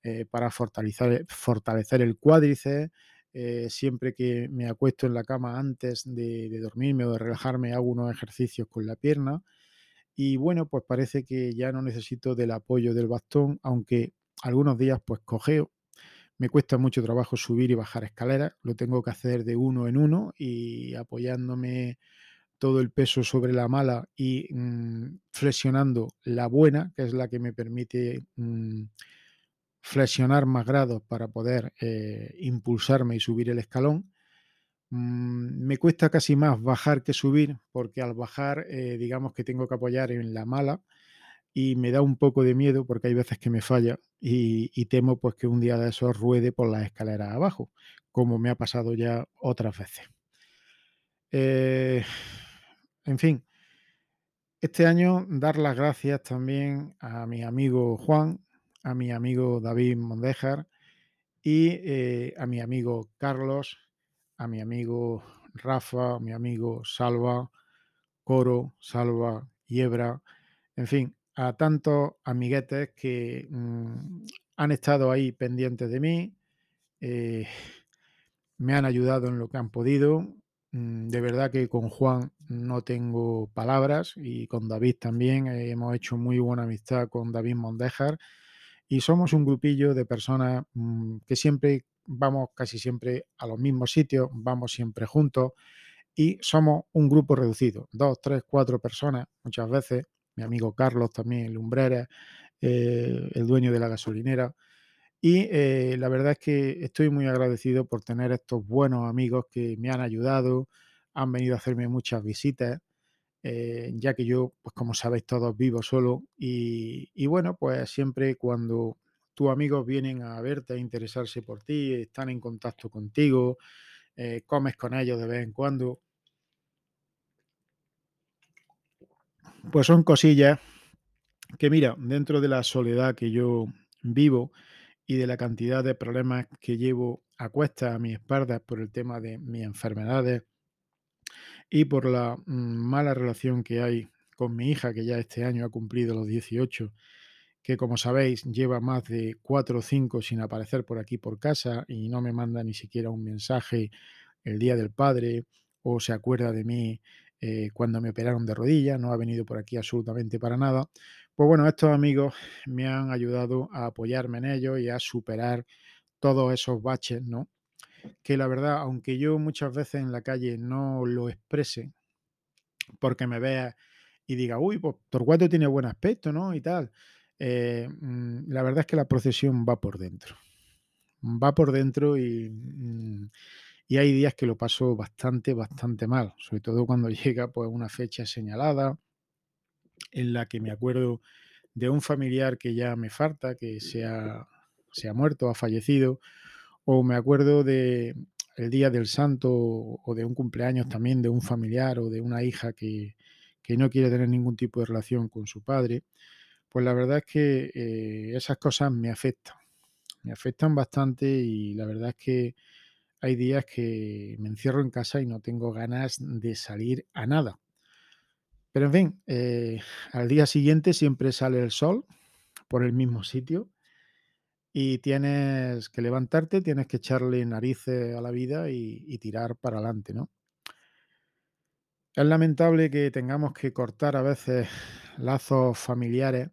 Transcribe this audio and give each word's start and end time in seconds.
eh, 0.02 0.24
para 0.30 0.50
fortalecer, 0.50 1.26
fortalecer 1.28 2.02
el 2.02 2.16
cuádriceps. 2.18 2.92
Eh, 3.34 3.68
siempre 3.70 4.14
que 4.14 4.48
me 4.48 4.68
acuesto 4.68 5.06
en 5.06 5.14
la 5.14 5.22
cama 5.22 5.58
antes 5.58 6.02
de, 6.04 6.58
dormirme 6.60 7.04
o 7.04 7.12
de 7.12 7.18
relajarme, 7.18 7.72
hago 7.72 7.86
unos 7.88 8.10
ejercicios 8.10 8.68
con 8.68 8.86
la 8.86 8.96
pierna. 8.96 9.42
Y 10.16 10.36
bueno, 10.36 10.66
pues 10.66 10.84
parece 10.88 11.24
que 11.24 11.54
ya 11.54 11.72
no 11.72 11.82
necesito 11.82 12.34
del 12.34 12.50
apoyo 12.52 12.94
del 12.94 13.08
bastón, 13.08 13.60
aunque 13.62 14.14
algunos 14.42 14.78
días 14.78 15.00
pues 15.04 15.20
cogeo. 15.24 15.70
Me 16.38 16.48
cuesta 16.48 16.78
mucho 16.78 17.02
trabajo 17.02 17.36
subir 17.36 17.70
y 17.70 17.74
bajar 17.74 18.04
escaleras, 18.04 18.52
lo 18.62 18.74
tengo 18.76 19.02
que 19.02 19.10
hacer 19.10 19.44
de 19.44 19.56
uno 19.56 19.88
en 19.88 19.96
uno 19.96 20.32
y 20.36 20.94
apoyándome 20.94 21.98
todo 22.58 22.80
el 22.80 22.90
peso 22.90 23.22
sobre 23.24 23.52
la 23.52 23.68
mala 23.68 24.08
y 24.16 24.48
mmm, 24.52 25.18
flexionando 25.32 26.08
la 26.24 26.46
buena, 26.48 26.92
que 26.96 27.04
es 27.04 27.14
la 27.14 27.28
que 27.28 27.38
me 27.38 27.52
permite 27.52 28.24
mmm, 28.36 28.84
flexionar 29.88 30.44
más 30.44 30.66
grados 30.66 31.02
para 31.02 31.28
poder 31.28 31.72
eh, 31.80 32.34
impulsarme 32.40 33.16
y 33.16 33.20
subir 33.20 33.48
el 33.48 33.58
escalón. 33.58 34.12
Mm, 34.90 35.66
me 35.66 35.78
cuesta 35.78 36.10
casi 36.10 36.36
más 36.36 36.60
bajar 36.62 37.02
que 37.02 37.14
subir, 37.14 37.58
porque 37.72 38.02
al 38.02 38.12
bajar, 38.12 38.66
eh, 38.68 38.98
digamos 38.98 39.32
que 39.32 39.44
tengo 39.44 39.66
que 39.66 39.74
apoyar 39.74 40.12
en 40.12 40.34
la 40.34 40.44
mala 40.44 40.82
y 41.54 41.74
me 41.76 41.90
da 41.90 42.02
un 42.02 42.18
poco 42.18 42.44
de 42.44 42.54
miedo 42.54 42.84
porque 42.86 43.08
hay 43.08 43.14
veces 43.14 43.38
que 43.38 43.48
me 43.48 43.62
falla 43.62 43.98
y, 44.20 44.84
temo 44.86 45.18
pues 45.18 45.36
que 45.36 45.46
un 45.46 45.60
día 45.60 45.78
de 45.78 45.88
esos 45.88 46.16
ruede 46.18 46.52
por 46.52 46.68
las 46.68 46.84
escaleras 46.84 47.32
abajo, 47.32 47.70
como 48.12 48.38
me 48.38 48.50
ha 48.50 48.56
pasado 48.56 48.94
ya 48.94 49.26
otras 49.36 49.78
veces. 49.78 50.06
Eh, 51.32 52.04
en 53.04 53.18
fin, 53.18 53.42
este 54.60 54.86
año 54.86 55.26
dar 55.30 55.56
las 55.56 55.76
gracias 55.76 56.22
también 56.22 56.94
a 57.00 57.26
mi 57.26 57.42
amigo 57.42 57.96
Juan, 57.96 58.40
a 58.88 58.94
mi 58.94 59.12
amigo 59.12 59.60
David 59.60 59.98
Mondejar 59.98 60.66
y 61.42 61.68
eh, 61.68 62.34
a 62.38 62.46
mi 62.46 62.60
amigo 62.60 63.10
Carlos, 63.18 63.76
a 64.38 64.48
mi 64.48 64.62
amigo 64.62 65.22
Rafa, 65.52 66.14
a 66.14 66.20
mi 66.20 66.32
amigo 66.32 66.82
Salva, 66.84 67.50
Coro, 68.24 68.72
Salva, 68.78 69.46
Yebra, 69.66 70.22
en 70.74 70.86
fin, 70.86 71.14
a 71.34 71.52
tantos 71.52 72.12
amiguetes 72.24 72.90
que 72.96 73.46
mmm, 73.50 74.24
han 74.56 74.72
estado 74.72 75.10
ahí 75.10 75.32
pendientes 75.32 75.90
de 75.90 76.00
mí, 76.00 76.34
eh, 77.00 77.46
me 78.56 78.74
han 78.74 78.86
ayudado 78.86 79.28
en 79.28 79.38
lo 79.38 79.48
que 79.48 79.58
han 79.58 79.70
podido. 79.70 80.26
Mmm, 80.72 81.08
de 81.08 81.20
verdad 81.20 81.50
que 81.50 81.68
con 81.68 81.90
Juan 81.90 82.32
no 82.48 82.82
tengo 82.82 83.48
palabras 83.52 84.14
y 84.16 84.46
con 84.46 84.66
David 84.66 84.96
también 84.98 85.46
eh, 85.46 85.70
hemos 85.70 85.94
hecho 85.94 86.16
muy 86.16 86.38
buena 86.38 86.62
amistad 86.62 87.08
con 87.08 87.32
David 87.32 87.54
Mondejar 87.56 88.18
y 88.88 89.00
somos 89.00 89.32
un 89.32 89.44
grupillo 89.44 89.94
de 89.94 90.04
personas 90.06 90.64
mmm, 90.74 91.18
que 91.26 91.36
siempre 91.36 91.84
vamos 92.06 92.50
casi 92.54 92.78
siempre 92.78 93.26
a 93.38 93.46
los 93.46 93.58
mismos 93.58 93.92
sitios, 93.92 94.28
vamos 94.32 94.72
siempre 94.72 95.06
juntos 95.06 95.52
y 96.14 96.38
somos 96.40 96.84
un 96.92 97.08
grupo 97.08 97.36
reducido, 97.36 97.88
dos, 97.92 98.20
tres, 98.20 98.42
cuatro 98.46 98.78
personas 98.80 99.26
muchas 99.44 99.70
veces, 99.70 100.06
mi 100.36 100.42
amigo 100.44 100.74
Carlos 100.74 101.10
también, 101.12 101.54
Lumbreras, 101.54 102.08
eh, 102.60 103.30
el 103.34 103.46
dueño 103.46 103.72
de 103.72 103.80
la 103.80 103.88
gasolinera. 103.88 104.54
Y 105.20 105.48
eh, 105.50 105.96
la 105.98 106.08
verdad 106.08 106.32
es 106.32 106.38
que 106.38 106.84
estoy 106.84 107.10
muy 107.10 107.26
agradecido 107.26 107.84
por 107.86 108.02
tener 108.04 108.32
estos 108.32 108.66
buenos 108.66 109.08
amigos 109.08 109.46
que 109.50 109.76
me 109.78 109.90
han 109.90 110.00
ayudado, 110.00 110.68
han 111.14 111.32
venido 111.32 111.54
a 111.54 111.58
hacerme 111.58 111.88
muchas 111.88 112.22
visitas 112.22 112.78
eh, 113.42 113.92
ya 113.94 114.14
que 114.14 114.24
yo, 114.24 114.54
pues 114.62 114.74
como 114.74 114.94
sabéis 114.94 115.24
todos, 115.26 115.56
vivo 115.56 115.82
solo 115.82 116.24
y, 116.36 117.10
y, 117.14 117.26
bueno, 117.26 117.56
pues 117.56 117.90
siempre 117.90 118.36
cuando 118.36 118.98
tus 119.34 119.50
amigos 119.50 119.86
vienen 119.86 120.22
a 120.22 120.40
verte, 120.40 120.74
a 120.74 120.76
interesarse 120.76 121.42
por 121.42 121.62
ti, 121.62 121.94
están 121.94 122.28
en 122.28 122.40
contacto 122.40 122.90
contigo, 122.90 123.58
eh, 124.16 124.42
comes 124.44 124.76
con 124.76 124.94
ellos 124.94 125.20
de 125.20 125.26
vez 125.26 125.44
en 125.44 125.52
cuando, 125.52 126.00
pues 129.70 129.86
son 129.86 130.02
cosillas 130.02 130.58
que 131.56 131.70
mira, 131.70 131.94
dentro 131.98 132.40
de 132.40 132.48
la 132.48 132.62
soledad 132.62 133.14
que 133.14 133.30
yo 133.30 133.66
vivo 134.02 134.52
y 135.06 135.16
de 135.16 135.26
la 135.26 135.36
cantidad 135.36 135.82
de 135.82 135.94
problemas 135.94 136.46
que 136.60 136.76
llevo 136.76 137.22
a 137.38 137.46
a 137.46 137.98
mis 137.98 138.14
espaldas 138.14 138.60
por 138.60 138.80
el 138.80 138.90
tema 138.90 139.20
de 139.20 139.38
mis 139.38 139.62
enfermedades, 139.62 140.42
y 141.70 141.84
por 141.86 142.06
la 142.06 142.36
mm, 142.36 142.52
mala 142.86 143.14
relación 143.14 143.62
que 143.62 143.80
hay 143.82 144.08
con 144.36 144.54
mi 144.56 144.70
hija, 144.70 144.94
que 144.94 145.04
ya 145.04 145.18
este 145.18 145.44
año 145.44 145.64
ha 145.64 145.68
cumplido 145.70 146.14
los 146.14 146.26
18, 146.26 146.92
que 147.62 147.76
como 147.76 147.96
sabéis 147.96 148.44
lleva 148.44 148.80
más 148.80 149.04
de 149.04 149.36
4 149.42 149.80
o 149.80 149.82
5 149.82 150.22
sin 150.22 150.40
aparecer 150.40 150.84
por 150.84 150.98
aquí 150.98 151.18
por 151.18 151.38
casa 151.38 151.84
y 151.88 152.08
no 152.08 152.20
me 152.22 152.32
manda 152.32 152.62
ni 152.64 152.74
siquiera 152.74 153.10
un 153.10 153.24
mensaje 153.24 153.90
el 154.44 154.58
día 154.58 154.76
del 154.76 154.90
padre 154.90 155.44
o 155.82 156.00
se 156.00 156.12
acuerda 156.12 156.52
de 156.52 156.64
mí 156.64 157.00
eh, 157.40 157.70
cuando 157.72 158.00
me 158.00 158.10
operaron 158.10 158.46
de 158.46 158.54
rodilla, 158.54 158.98
no 158.98 159.12
ha 159.12 159.16
venido 159.16 159.44
por 159.44 159.58
aquí 159.58 159.76
absolutamente 159.76 160.38
para 160.38 160.56
nada. 160.56 160.88
Pues 161.34 161.46
bueno, 161.46 161.68
estos 161.68 161.90
amigos 161.90 162.34
me 162.66 162.86
han 162.88 163.12
ayudado 163.12 163.68
a 163.72 163.86
apoyarme 163.86 164.38
en 164.38 164.46
ello 164.46 164.76
y 164.78 164.88
a 164.88 164.98
superar 164.98 165.64
todos 166.20 166.52
esos 166.52 166.82
baches, 166.82 167.22
¿no? 167.22 167.48
Que 168.22 168.36
la 168.36 168.46
verdad, 168.46 168.78
aunque 168.78 169.18
yo 169.18 169.38
muchas 169.38 169.72
veces 169.74 170.02
en 170.02 170.12
la 170.12 170.22
calle 170.22 170.58
no 170.58 171.04
lo 171.06 171.28
exprese, 171.28 171.92
porque 172.98 173.26
me 173.26 173.38
vea 173.38 173.76
y 174.26 174.34
diga, 174.36 174.58
uy, 174.58 174.78
pues 174.78 174.96
Torcuato 175.10 175.48
tiene 175.48 175.66
buen 175.66 175.86
aspecto, 175.86 176.32
¿no? 176.32 176.54
Y 176.54 176.60
tal. 176.60 176.90
eh, 177.38 177.88
mm, 178.00 178.50
la 178.52 178.62
verdad 178.62 178.80
es 178.80 178.86
que 178.86 178.96
la 178.96 179.06
procesión 179.08 179.64
va 179.68 179.80
por 179.80 179.98
dentro. 179.98 180.36
Va 181.24 181.54
por 181.54 181.72
dentro 181.72 182.16
y, 182.16 182.50
mm, 182.50 183.30
y 183.88 183.96
hay 183.98 184.12
días 184.12 184.34
que 184.34 184.46
lo 184.46 184.56
paso 184.56 184.96
bastante, 184.96 185.54
bastante 185.54 186.06
mal, 186.08 186.34
sobre 186.38 186.62
todo 186.62 186.86
cuando 186.86 187.08
llega 187.34 187.52
pues 187.52 187.70
una 187.70 187.88
fecha 187.88 188.26
señalada 188.26 188.98
en 190.12 190.32
la 190.32 190.46
que 190.46 190.60
me 190.60 190.70
acuerdo 190.70 191.20
de 191.74 191.88
un 191.90 192.00
familiar 192.00 192.58
que 192.58 192.74
ya 192.74 192.96
me 192.96 193.10
falta, 193.10 193.56
que 193.56 193.80
se 193.80 194.04
ha, 194.04 194.46
se 194.92 195.08
ha 195.08 195.14
muerto, 195.14 195.48
ha 195.48 195.54
fallecido, 195.54 196.20
o 196.90 197.02
me 197.02 197.16
acuerdo 197.16 197.64
de 197.64 198.14
el 198.56 198.70
día 198.70 198.88
del 198.88 199.06
santo 199.06 199.52
o 199.52 200.14
de 200.14 200.24
un 200.24 200.34
cumpleaños 200.34 200.88
también 200.88 201.20
de 201.20 201.28
un 201.28 201.42
familiar 201.42 201.98
o 201.98 202.08
de 202.08 202.22
una 202.22 202.42
hija 202.42 202.72
que, 202.72 203.14
que 203.62 203.76
no 203.76 203.90
quiere 203.90 204.08
tener 204.08 204.26
ningún 204.26 204.56
tipo 204.56 204.80
de 204.80 204.86
relación 204.86 205.28
con 205.28 205.46
su 205.46 205.60
padre, 205.60 206.04
pues 206.70 206.86
la 206.86 206.94
verdad 206.94 207.18
es 207.18 207.26
que 207.26 207.70
eh, 207.74 208.34
esas 208.34 208.56
cosas 208.56 208.90
me 208.90 209.10
afectan, 209.10 209.58
me 210.22 210.32
afectan 210.32 210.74
bastante 210.74 211.26
y 211.26 211.74
la 211.74 211.84
verdad 211.84 212.08
es 212.08 212.16
que 212.16 212.54
hay 213.20 213.36
días 213.36 213.66
que 213.66 214.36
me 214.38 214.48
encierro 214.48 214.80
en 214.80 214.90
casa 214.90 215.20
y 215.20 215.26
no 215.26 215.40
tengo 215.40 215.72
ganas 215.72 216.16
de 216.18 216.54
salir 216.54 217.04
a 217.12 217.26
nada. 217.26 217.58
Pero 218.72 218.86
en 218.86 218.92
fin, 218.92 219.22
eh, 219.26 219.80
al 220.12 220.26
día 220.26 220.46
siguiente 220.46 220.94
siempre 220.94 221.32
sale 221.32 221.60
el 221.60 221.70
sol 221.70 222.06
por 222.66 222.82
el 222.82 222.94
mismo 222.94 223.24
sitio 223.24 223.68
y 224.72 224.98
tienes 224.98 225.88
que 225.88 226.02
levantarte, 226.02 226.60
tienes 226.60 226.86
que 226.86 226.98
echarle 226.98 227.44
narices 227.46 228.16
a 228.16 228.20
la 228.20 228.30
vida 228.30 228.70
y, 228.70 229.18
tirar 229.18 229.56
para 229.56 229.78
adelante, 229.78 230.14
¿no? 230.14 230.30
Es 232.14 232.24
lamentable 232.24 232.90
que 232.90 233.10
tengamos 233.10 233.52
que 233.52 233.72
cortar 233.72 234.16
a 234.16 234.22
veces 234.22 234.68
lazos 235.18 235.78
familiares 235.78 236.50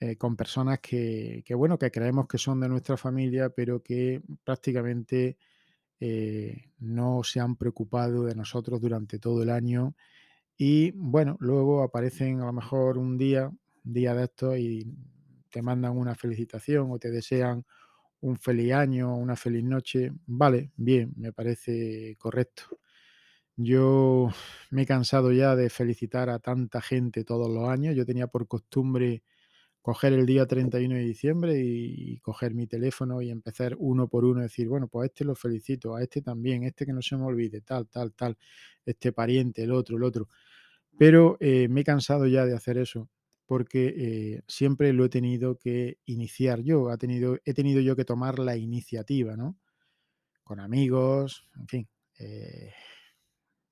eh, 0.00 0.16
con 0.16 0.36
personas 0.36 0.80
que, 0.80 1.42
que, 1.44 1.54
bueno, 1.54 1.78
que 1.78 1.90
creemos 1.90 2.26
que 2.26 2.38
son 2.38 2.60
de 2.60 2.68
nuestra 2.68 2.96
familia, 2.96 3.50
pero 3.50 3.82
que 3.82 4.22
prácticamente 4.44 5.38
eh, 6.00 6.72
no 6.80 7.22
se 7.22 7.38
han 7.38 7.54
preocupado 7.54 8.24
de 8.24 8.34
nosotros 8.34 8.80
durante 8.80 9.20
todo 9.20 9.44
el 9.44 9.50
año 9.50 9.94
y 10.58 10.90
bueno, 10.92 11.36
luego 11.40 11.82
aparecen 11.82 12.40
a 12.40 12.46
lo 12.46 12.52
mejor 12.52 12.98
un 12.98 13.16
día, 13.18 13.48
un 13.48 13.92
día 13.92 14.12
de 14.14 14.24
estos 14.24 14.58
y 14.58 14.84
te 15.52 15.62
mandan 15.62 15.96
una 15.96 16.14
felicitación 16.16 16.90
o 16.90 16.98
te 16.98 17.10
desean 17.10 17.64
un 18.22 18.38
feliz 18.38 18.72
año, 18.72 19.16
una 19.16 19.36
feliz 19.36 19.64
noche. 19.64 20.12
Vale, 20.26 20.72
bien, 20.76 21.12
me 21.16 21.32
parece 21.32 22.16
correcto. 22.18 22.64
Yo 23.56 24.30
me 24.70 24.82
he 24.82 24.86
cansado 24.86 25.32
ya 25.32 25.56
de 25.56 25.70
felicitar 25.70 26.30
a 26.30 26.38
tanta 26.40 26.80
gente 26.82 27.24
todos 27.24 27.50
los 27.50 27.68
años. 27.68 27.94
Yo 27.96 28.06
tenía 28.06 28.26
por 28.28 28.48
costumbre 28.48 29.22
coger 29.82 30.12
el 30.14 30.26
día 30.26 30.46
31 30.46 30.94
de 30.96 31.02
diciembre 31.02 31.60
y, 31.60 32.18
coger 32.20 32.54
mi 32.54 32.66
teléfono 32.68 33.20
y 33.22 33.30
empezar 33.30 33.76
uno 33.78 34.08
por 34.08 34.24
uno 34.24 34.40
a 34.40 34.44
decir, 34.44 34.68
bueno, 34.68 34.88
pues 34.88 35.04
a 35.04 35.06
este 35.06 35.24
lo 35.24 35.34
felicito, 35.34 35.96
a 35.96 36.02
este 36.02 36.22
también, 36.22 36.64
este 36.64 36.86
que 36.86 36.92
no 36.92 37.02
se 37.02 37.16
me 37.16 37.24
olvide, 37.24 37.62
tal, 37.62 37.88
tal, 37.88 38.12
tal, 38.14 38.38
este 38.86 39.12
pariente, 39.12 39.64
el 39.64 39.72
otro, 39.72 39.96
el 39.96 40.04
otro. 40.04 40.28
Pero 40.98 41.36
eh, 41.40 41.68
me 41.68 41.82
he 41.82 41.84
cansado 41.84 42.26
ya 42.26 42.46
de 42.46 42.54
hacer 42.54 42.78
eso 42.78 43.08
porque 43.52 43.94
eh, 43.98 44.42
siempre 44.48 44.94
lo 44.94 45.04
he 45.04 45.10
tenido 45.10 45.58
que 45.58 45.98
iniciar 46.06 46.62
yo, 46.62 46.88
ha 46.88 46.96
tenido, 46.96 47.38
he 47.44 47.52
tenido 47.52 47.82
yo 47.82 47.94
que 47.94 48.06
tomar 48.06 48.38
la 48.38 48.56
iniciativa, 48.56 49.36
¿no? 49.36 49.58
Con 50.42 50.58
amigos, 50.58 51.46
en 51.60 51.68
fin, 51.68 51.88
eh, 52.18 52.72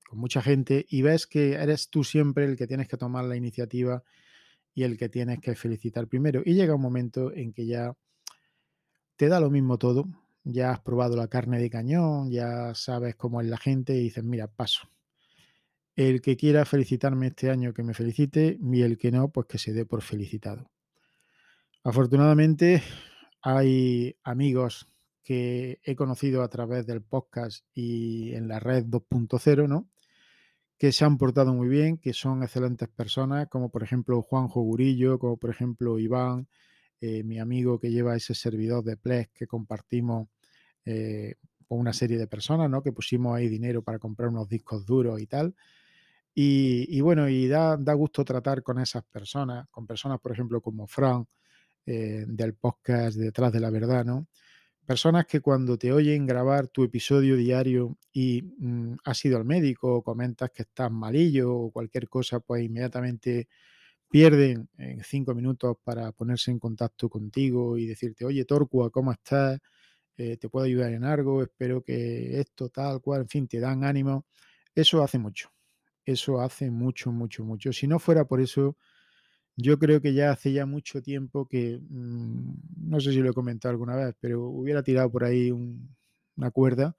con 0.07 0.19
mucha 0.19 0.43
gente, 0.43 0.85
y 0.87 1.01
ves 1.01 1.25
que 1.25 1.53
eres 1.53 1.89
tú 1.89 2.03
siempre 2.03 2.45
el 2.45 2.57
que 2.57 2.67
tienes 2.67 2.87
que 2.87 2.95
tomar 2.95 3.25
la 3.25 3.35
iniciativa 3.35 4.03
y 4.75 4.83
el 4.83 4.99
que 4.99 5.09
tienes 5.09 5.39
que 5.39 5.55
felicitar 5.55 6.07
primero. 6.07 6.43
Y 6.45 6.53
llega 6.53 6.75
un 6.75 6.81
momento 6.83 7.33
en 7.33 7.51
que 7.51 7.65
ya 7.65 7.91
te 9.15 9.29
da 9.29 9.39
lo 9.39 9.49
mismo 9.49 9.79
todo, 9.79 10.05
ya 10.43 10.73
has 10.73 10.81
probado 10.81 11.15
la 11.15 11.27
carne 11.27 11.57
de 11.57 11.71
cañón, 11.71 12.29
ya 12.29 12.75
sabes 12.75 13.15
cómo 13.15 13.41
es 13.41 13.47
la 13.47 13.57
gente 13.57 13.95
y 13.95 14.03
dices, 14.03 14.23
mira, 14.23 14.45
paso. 14.45 14.87
El 15.95 16.21
que 16.21 16.37
quiera 16.37 16.65
felicitarme 16.65 17.27
este 17.27 17.49
año, 17.49 17.73
que 17.73 17.83
me 17.83 17.93
felicite, 17.93 18.57
y 18.61 18.81
el 18.81 18.97
que 18.97 19.11
no, 19.11 19.29
pues 19.29 19.47
que 19.47 19.57
se 19.57 19.73
dé 19.73 19.85
por 19.85 20.01
felicitado. 20.01 20.71
Afortunadamente, 21.83 22.83
hay 23.41 24.15
amigos 24.23 24.87
que 25.23 25.79
he 25.83 25.95
conocido 25.95 26.43
a 26.43 26.49
través 26.49 26.85
del 26.85 27.01
podcast 27.01 27.65
y 27.73 28.33
en 28.33 28.47
la 28.47 28.59
red 28.59 28.85
2.0, 28.85 29.67
¿no? 29.67 29.89
Que 30.77 30.91
se 30.91 31.05
han 31.05 31.17
portado 31.17 31.53
muy 31.53 31.67
bien, 31.67 31.97
que 31.97 32.13
son 32.13 32.43
excelentes 32.43 32.89
personas, 32.89 33.47
como 33.49 33.69
por 33.69 33.83
ejemplo 33.83 34.21
Juanjo 34.21 34.61
Gurillo, 34.61 35.19
como 35.19 35.37
por 35.37 35.49
ejemplo 35.49 35.99
Iván, 35.99 36.47
eh, 37.01 37.23
mi 37.23 37.39
amigo 37.39 37.79
que 37.79 37.91
lleva 37.91 38.15
ese 38.15 38.35
servidor 38.35 38.83
de 38.83 38.97
Plex 38.97 39.31
que 39.33 39.47
compartimos 39.47 40.29
eh, 40.85 41.35
con 41.67 41.79
una 41.79 41.93
serie 41.93 42.17
de 42.17 42.27
personas, 42.27 42.69
¿no? 42.69 42.83
Que 42.83 42.91
pusimos 42.91 43.35
ahí 43.35 43.47
dinero 43.47 43.83
para 43.83 43.99
comprar 43.99 44.29
unos 44.29 44.49
discos 44.49 44.85
duros 44.85 45.19
y 45.21 45.27
tal. 45.27 45.55
Y, 46.33 46.85
y 46.97 47.01
bueno, 47.01 47.27
y 47.29 47.47
da, 47.47 47.77
da, 47.77 47.93
gusto 47.93 48.23
tratar 48.23 48.63
con 48.63 48.79
esas 48.79 49.03
personas, 49.03 49.67
con 49.69 49.85
personas, 49.85 50.19
por 50.21 50.31
ejemplo, 50.31 50.61
como 50.61 50.87
Fran, 50.87 51.25
eh, 51.85 52.25
del 52.27 52.53
podcast 52.55 53.17
Detrás 53.17 53.51
de 53.51 53.59
la 53.59 53.69
Verdad, 53.71 54.05
¿no? 54.05 54.27
Personas 54.85 55.25
que 55.27 55.41
cuando 55.41 55.77
te 55.77 55.91
oyen 55.93 56.25
grabar 56.25 56.67
tu 56.67 56.83
episodio 56.83 57.35
diario 57.37 57.97
y 58.13 58.43
mm, 58.59 58.97
has 59.05 59.25
ido 59.25 59.37
al 59.37 59.45
médico 59.45 59.95
o 59.95 60.03
comentas 60.03 60.51
que 60.51 60.63
estás 60.63 60.91
malillo 60.91 61.53
o 61.53 61.71
cualquier 61.71 62.09
cosa, 62.09 62.39
pues 62.39 62.63
inmediatamente 62.63 63.47
pierden 64.09 64.69
en 64.77 65.03
cinco 65.03 65.35
minutos 65.35 65.77
para 65.83 66.11
ponerse 66.11 66.51
en 66.51 66.59
contacto 66.59 67.09
contigo 67.09 67.77
y 67.77 67.87
decirte, 67.87 68.25
oye, 68.25 68.45
Torcua, 68.45 68.91
¿cómo 68.91 69.11
estás? 69.13 69.59
Eh, 70.17 70.37
¿Te 70.37 70.49
puedo 70.49 70.65
ayudar 70.65 70.93
en 70.93 71.03
algo? 71.05 71.43
Espero 71.43 71.83
que 71.83 72.39
esto, 72.39 72.69
tal 72.69 73.01
cual, 73.01 73.21
en 73.21 73.29
fin, 73.29 73.47
te 73.47 73.59
dan 73.59 73.83
ánimo. 73.83 74.25
Eso 74.75 75.03
hace 75.03 75.19
mucho. 75.19 75.60
Eso 76.05 76.41
hace 76.41 76.71
mucho, 76.71 77.11
mucho, 77.11 77.43
mucho. 77.43 77.71
Si 77.73 77.87
no 77.87 77.99
fuera 77.99 78.25
por 78.25 78.41
eso, 78.41 78.77
yo 79.55 79.77
creo 79.79 80.01
que 80.01 80.13
ya 80.13 80.31
hace 80.31 80.53
ya 80.53 80.65
mucho 80.65 81.01
tiempo 81.01 81.47
que, 81.47 81.79
mmm, 81.89 82.53
no 82.77 82.99
sé 82.99 83.11
si 83.11 83.19
lo 83.19 83.31
he 83.31 83.33
comentado 83.33 83.71
alguna 83.71 83.95
vez, 83.95 84.15
pero 84.19 84.45
hubiera 84.45 84.83
tirado 84.83 85.11
por 85.11 85.23
ahí 85.23 85.51
un, 85.51 85.95
una 86.35 86.51
cuerda 86.51 86.95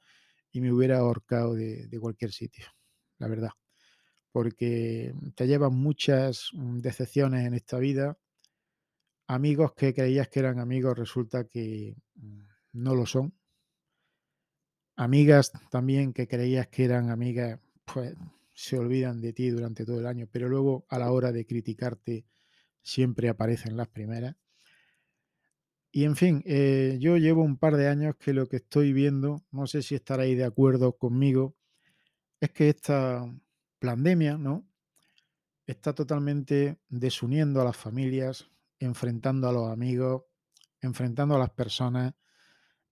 y 0.52 0.60
me 0.60 0.72
hubiera 0.72 0.98
ahorcado 0.98 1.54
de, 1.54 1.88
de, 1.88 2.00
cualquier 2.00 2.32
sitio, 2.32 2.66
la 3.18 3.28
verdad. 3.28 3.50
Porque 4.32 5.14
te 5.34 5.46
llevan 5.46 5.74
muchas 5.74 6.50
mm, 6.52 6.78
decepciones 6.80 7.46
en 7.46 7.54
esta 7.54 7.78
vida. 7.78 8.18
Amigos 9.26 9.72
que 9.74 9.94
creías 9.94 10.28
que 10.28 10.40
eran 10.40 10.60
amigos 10.60 10.98
resulta 10.98 11.44
que 11.44 11.96
mm, 12.14 12.40
no 12.74 12.94
lo 12.94 13.06
son. 13.06 13.34
Amigas 14.96 15.52
también 15.70 16.12
que 16.12 16.28
creías 16.28 16.68
que 16.68 16.84
eran 16.84 17.10
amigas, 17.10 17.58
pues 17.84 18.14
se 18.54 18.78
olvidan 18.78 19.20
de 19.20 19.32
ti 19.32 19.50
durante 19.50 19.84
todo 19.84 20.00
el 20.00 20.06
año, 20.06 20.28
pero 20.30 20.48
luego 20.48 20.86
a 20.88 20.98
la 20.98 21.10
hora 21.10 21.32
de 21.32 21.46
criticarte 21.46 22.26
siempre 22.82 23.28
aparecen 23.28 23.76
las 23.76 23.88
primeras. 23.88 24.36
Y 25.90 26.04
en 26.04 26.16
fin, 26.16 26.42
eh, 26.46 26.96
yo 27.00 27.18
llevo 27.18 27.42
un 27.42 27.58
par 27.58 27.76
de 27.76 27.88
años 27.88 28.16
que 28.16 28.32
lo 28.32 28.46
que 28.48 28.56
estoy 28.56 28.94
viendo, 28.94 29.44
no 29.50 29.66
sé 29.66 29.82
si 29.82 29.94
estaréis 29.94 30.38
de 30.38 30.44
acuerdo 30.44 30.96
conmigo, 30.96 31.54
es 32.40 32.50
que 32.50 32.70
esta 32.70 33.30
pandemia, 33.78 34.38
¿no? 34.38 34.66
Está 35.66 35.94
totalmente 35.94 36.78
desuniendo 36.88 37.60
a 37.60 37.64
las 37.64 37.76
familias, 37.76 38.50
enfrentando 38.78 39.48
a 39.48 39.52
los 39.52 39.70
amigos, 39.70 40.22
enfrentando 40.80 41.36
a 41.36 41.38
las 41.38 41.50
personas, 41.50 42.14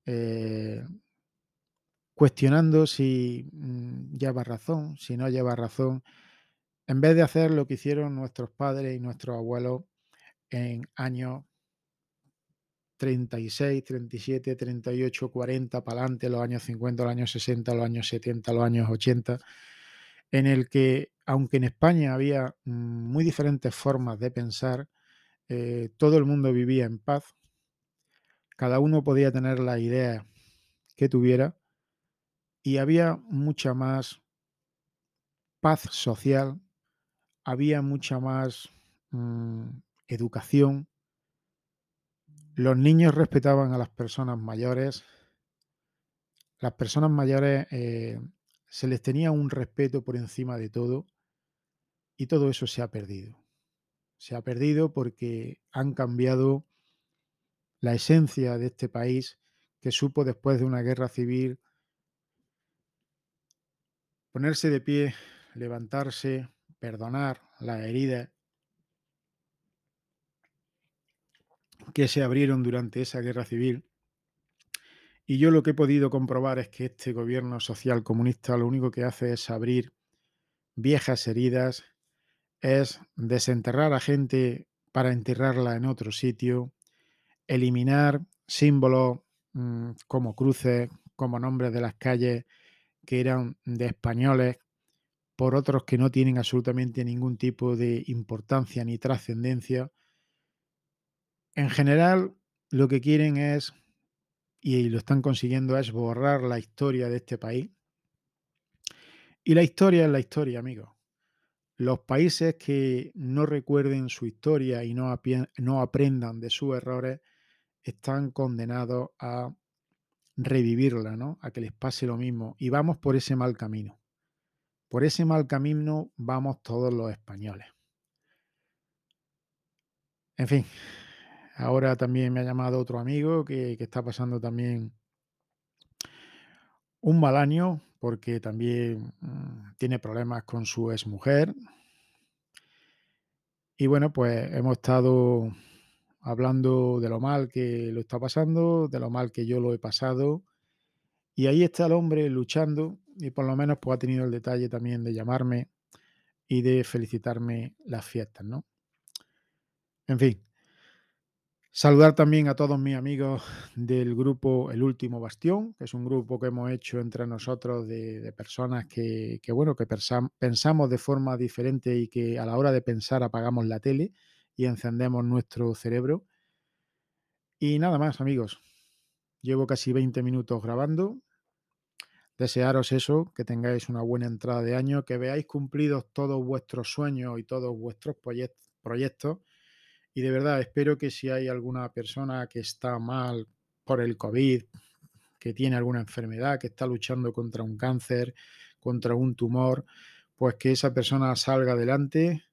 eh, 0.07 0.85
cuestionando 2.21 2.87
si 2.87 3.49
mmm, 3.51 4.19
lleva 4.19 4.45
razón, 4.45 4.95
si 4.99 5.17
no 5.17 5.31
lleva 5.31 5.57
razón, 5.57 6.05
en 6.87 7.01
vez 7.01 7.17
de 7.17 7.23
hacer 7.23 7.51
lo 7.51 7.67
que 7.67 7.75
hicieron 7.75 8.15
nuestros 8.15 8.51
padres 8.51 8.95
y 8.95 9.01
nuestros 9.01 9.39
abuelos 9.39 9.85
en 10.51 10.87
años 10.97 11.45
36, 12.99 13.83
37, 13.85 14.55
38, 14.55 15.31
40, 15.31 15.83
para 15.83 16.01
adelante, 16.03 16.29
los 16.29 16.43
años 16.43 16.63
50, 16.65 17.05
los 17.05 17.11
años 17.11 17.33
60, 17.33 17.75
los 17.75 17.85
años 17.87 18.07
70, 18.09 18.53
los 18.53 18.65
años 18.65 18.91
80, 18.91 19.39
en 20.31 20.47
el 20.47 20.69
que, 20.69 21.13
aunque 21.25 21.57
en 21.57 21.65
España 21.65 22.13
había 22.13 22.55
mm, 22.67 22.73
muy 22.73 23.25
diferentes 23.25 23.75
formas 23.75 24.19
de 24.19 24.31
pensar, 24.31 24.91
eh, 25.49 25.89
todo 25.97 26.19
el 26.19 26.27
mundo 26.27 26.53
vivía 26.53 26.85
en 26.85 26.99
paz, 26.99 27.25
cada 28.59 28.79
uno 28.79 29.03
podía 29.03 29.33
tener 29.33 29.59
la 29.59 29.79
idea 29.79 30.27
que 30.97 31.09
tuviera 31.09 31.57
y 32.63 32.79
había 32.79 33.17
mucha 33.17 33.75
más 33.75 34.21
paz 35.61 35.81
social, 35.91 36.61
había 37.45 37.83
mucha 37.83 38.19
más 38.21 38.69
mm, 39.11 39.69
educación, 40.09 40.89
los 42.55 42.77
niños 42.77 43.15
respetaban 43.15 43.73
a 43.73 43.79
las 43.79 43.89
personas 43.89 44.39
mayores, 44.39 45.05
las 46.59 46.75
personas 46.75 47.11
mayores 47.11 47.67
eh, 47.71 48.21
se 48.69 48.87
les 48.87 49.01
tenía 49.01 49.31
un 49.31 49.51
respeto 49.51 50.03
por 50.03 50.17
encima 50.17 50.59
de 50.59 50.69
todo 50.69 51.07
y 52.17 52.27
todo 52.27 52.51
eso 52.51 52.67
se 52.67 52.83
ha 52.83 52.91
perdido. 52.91 53.43
Se 54.19 54.37
ha 54.37 54.43
perdido 54.43 54.93
porque 54.93 55.63
han 55.73 55.95
cambiado 55.95 56.67
la 57.81 57.95
esencia 57.95 58.59
de 58.59 58.67
este 58.67 58.91
país 58.91 59.39
que 59.81 59.91
supo 59.91 60.25
después 60.25 60.59
de 60.59 60.67
una 60.67 60.83
guerra 60.83 61.09
civil 61.09 61.59
ponerse 64.33 64.71
de 64.71 64.81
pie, 64.81 65.15
levantarse, 65.55 66.49
perdonar 66.79 67.43
las 67.59 67.85
heridas 67.85 68.31
que 71.93 72.09
se 72.09 72.23
abrieron 72.23 72.63
durante 72.63 73.03
esa 73.03 73.21
guerra 73.21 73.45
civil. 73.45 73.85
Y 75.27 75.39
yo 75.39 75.51
lo 75.51 75.63
que 75.63 75.71
he 75.71 75.75
podido 75.75 76.11
comprobar 76.11 76.59
es 76.59 76.69
que 76.69 76.87
este 76.87 77.13
gobierno 77.13 77.61
social 77.61 78.03
comunista 78.03 78.57
lo 78.57 78.67
único 78.67 78.91
que 78.91 79.05
hace 79.05 79.33
es 79.33 79.51
abrir 79.51 79.93
viejas 80.75 81.27
heridas, 81.27 81.85
es 82.61 83.01
desenterrar 83.17 83.93
a 83.93 84.01
gente 84.01 84.67
para 84.93 85.13
enterrarla 85.13 85.77
en 85.77 85.85
otro 85.85 86.13
sitio, 86.13 86.73
eliminar 87.47 88.23
símbolos 88.47 89.21
mmm, 89.53 89.93
como 90.07 90.35
cruces, 90.35 90.91
como 91.17 91.39
nombres 91.39 91.73
de 91.73 91.81
las 91.81 91.95
calles 91.95 92.45
que 93.11 93.19
eran 93.19 93.57
de 93.65 93.87
españoles, 93.87 94.59
por 95.35 95.57
otros 95.57 95.83
que 95.83 95.99
no 95.99 96.13
tienen 96.13 96.39
absolutamente 96.39 97.05
ningún 97.05 97.37
tipo 97.39 97.75
de 97.75 98.05
importancia 98.07 98.85
ni 98.85 98.99
trascendencia. 98.99 99.91
En 101.57 101.71
general, 101.71 102.37
lo 102.71 102.87
que 102.87 103.01
quieren 103.01 103.37
es, 103.37 103.73
y 104.61 104.91
lo 104.91 104.99
están 104.99 105.23
consiguiendo, 105.23 105.77
es 105.77 105.91
borrar 105.91 106.43
la 106.43 106.61
historia 106.61 107.09
de 107.09 107.17
este 107.17 107.37
país. 107.37 107.69
Y 109.43 109.55
la 109.55 109.65
historia 109.65 110.05
es 110.05 110.11
la 110.13 110.21
historia, 110.21 110.61
amigos. 110.61 110.91
Los 111.79 111.99
países 112.03 112.55
que 112.61 113.11
no 113.17 113.45
recuerden 113.45 114.09
su 114.09 114.25
historia 114.25 114.85
y 114.85 114.95
no, 114.95 115.11
aprendan 115.81 116.39
de 116.39 116.51
sus 116.51 116.77
errores 116.77 117.23
están 117.83 118.31
condenados 118.31 119.09
a 119.19 119.53
revivirla, 120.37 121.17
¿no? 121.17 121.39
A 121.43 121.51
que 121.51 121.61
les 121.61 121.73
pase 121.73 122.07
lo 122.07 122.17
mismo. 122.17 122.57
Y 122.59 122.71
vamos 122.71 122.99
por 122.99 123.17
ese 123.17 123.37
mal 123.37 123.57
camino. 123.57 124.01
Por 124.89 125.05
ese 125.05 125.25
mal 125.25 125.47
camino 125.47 126.11
vamos 126.17 126.63
todos 126.63 126.93
los 126.93 127.11
españoles. 127.11 127.67
En 130.37 130.49
fin, 130.49 130.65
ahora 131.57 131.97
también 131.97 132.33
me 132.33 132.41
ha 132.41 132.45
llamado 132.45 132.79
otro 132.79 132.99
amigo 132.99 133.45
que, 133.45 133.77
está 133.79 134.03
pasando 134.03 134.41
también 134.41 134.93
un 137.01 137.21
mal 137.21 137.37
año 137.37 137.81
porque 137.99 138.41
también 138.41 139.13
mmm, 139.21 139.73
tiene 139.77 139.99
problemas 139.99 140.45
con 140.45 140.65
su 140.65 140.91
exmujer. 140.91 141.55
Y 143.77 143.87
bueno, 143.87 144.13
pues 144.13 144.53
hemos 144.53 144.73
estado 144.73 145.55
hablando 146.21 147.01
de 147.01 147.09
lo 147.09 147.21
mal 147.21 147.49
que 147.49 147.91
lo 147.93 148.01
está 148.01 148.19
pasando, 148.19 148.89
de 148.89 149.01
lo 149.01 149.11
mal 149.11 149.33
que 149.33 149.47
yo 149.47 149.61
lo 149.61 149.75
he 149.75 149.79
pasado. 149.79 150.45
Y 151.35 151.47
ahí 151.47 151.63
está 151.63 151.87
el 151.87 151.93
hombre 151.93 152.29
luchando 152.29 152.99
y 153.17 153.31
por 153.31 153.47
lo 153.47 153.57
menos 153.57 153.79
pues 153.81 153.97
ha 153.97 153.99
tenido 153.99 154.25
el 154.25 154.31
detalle 154.31 154.69
también 154.69 155.05
de 155.05 155.15
llamarme 155.15 155.69
y 156.49 156.63
de 156.63 156.85
felicitarme 156.85 157.75
las 157.85 158.05
fiestas, 158.05 158.45
¿no? 158.45 158.65
En 160.07 160.19
fin, 160.19 160.43
Saludar 161.73 162.17
también 162.17 162.49
a 162.49 162.57
todos 162.57 162.81
mis 162.81 162.97
amigos 162.97 163.45
del 163.77 164.17
grupo 164.17 164.73
El 164.73 164.83
Último 164.83 165.21
Bastión, 165.21 165.73
que 165.75 165.85
es 165.85 165.95
un 165.95 166.05
grupo 166.05 166.41
que 166.41 166.49
hemos 166.49 166.69
hecho 166.73 166.99
entre 166.99 167.29
nosotros 167.29 167.87
de, 167.87 168.35
personas 168.37 168.87
que, 168.87 169.41
bueno, 169.53 169.77
que 169.77 169.87
pensam, 169.87 170.31
pensamos 170.37 170.91
de 170.91 170.99
forma 170.99 171.37
diferente 171.37 171.97
y 171.97 172.09
que 172.09 172.41
a 172.41 172.45
la 172.45 172.59
hora 172.59 172.73
de 172.73 172.83
pensar 172.83 173.23
apagamos 173.23 173.67
la 173.67 173.79
tele 173.79 174.13
y 174.61 174.67
encendemos 174.67 175.25
nuestro 175.25 175.75
cerebro. 175.75 176.27
Y 177.59 177.79
nada 177.79 177.99
más, 177.99 178.21
amigos. 178.21 178.61
Llevo 179.43 179.67
casi 179.67 179.93
20 179.93 180.23
minutos 180.23 180.63
grabando. 180.63 181.19
Desearos 182.37 182.93
eso, 182.93 183.33
que 183.35 183.45
tengáis 183.45 183.89
una 183.89 184.03
buena 184.03 184.27
entrada 184.27 184.63
de 184.63 184.77
año, 184.77 185.05
que 185.05 185.19
veáis 185.19 185.47
cumplidos 185.47 186.07
todos 186.13 186.45
vuestros 186.45 186.93
sueños 186.93 187.39
y 187.39 187.45
todos 187.45 187.77
vuestros 187.77 188.17
proyectos 188.83 189.39
y 190.13 190.23
de 190.23 190.31
verdad, 190.31 190.61
espero 190.61 190.99
que 190.99 191.11
si 191.11 191.31
hay 191.31 191.49
alguna 191.49 191.93
persona 191.93 192.47
que 192.49 192.61
está 192.61 192.99
mal 192.99 193.47
por 193.85 194.01
el 194.01 194.17
COVID, 194.17 194.65
que 195.39 195.55
tiene 195.55 195.77
alguna 195.77 196.01
enfermedad, 196.01 196.59
que 196.59 196.67
está 196.67 196.87
luchando 196.87 197.33
contra 197.33 197.63
un 197.63 197.77
cáncer, 197.77 198.35
contra 198.81 199.15
un 199.15 199.37
tumor, 199.37 199.85
pues 200.35 200.57
que 200.57 200.73
esa 200.73 200.93
persona 200.93 201.35
salga 201.37 201.73
adelante, 201.73 202.45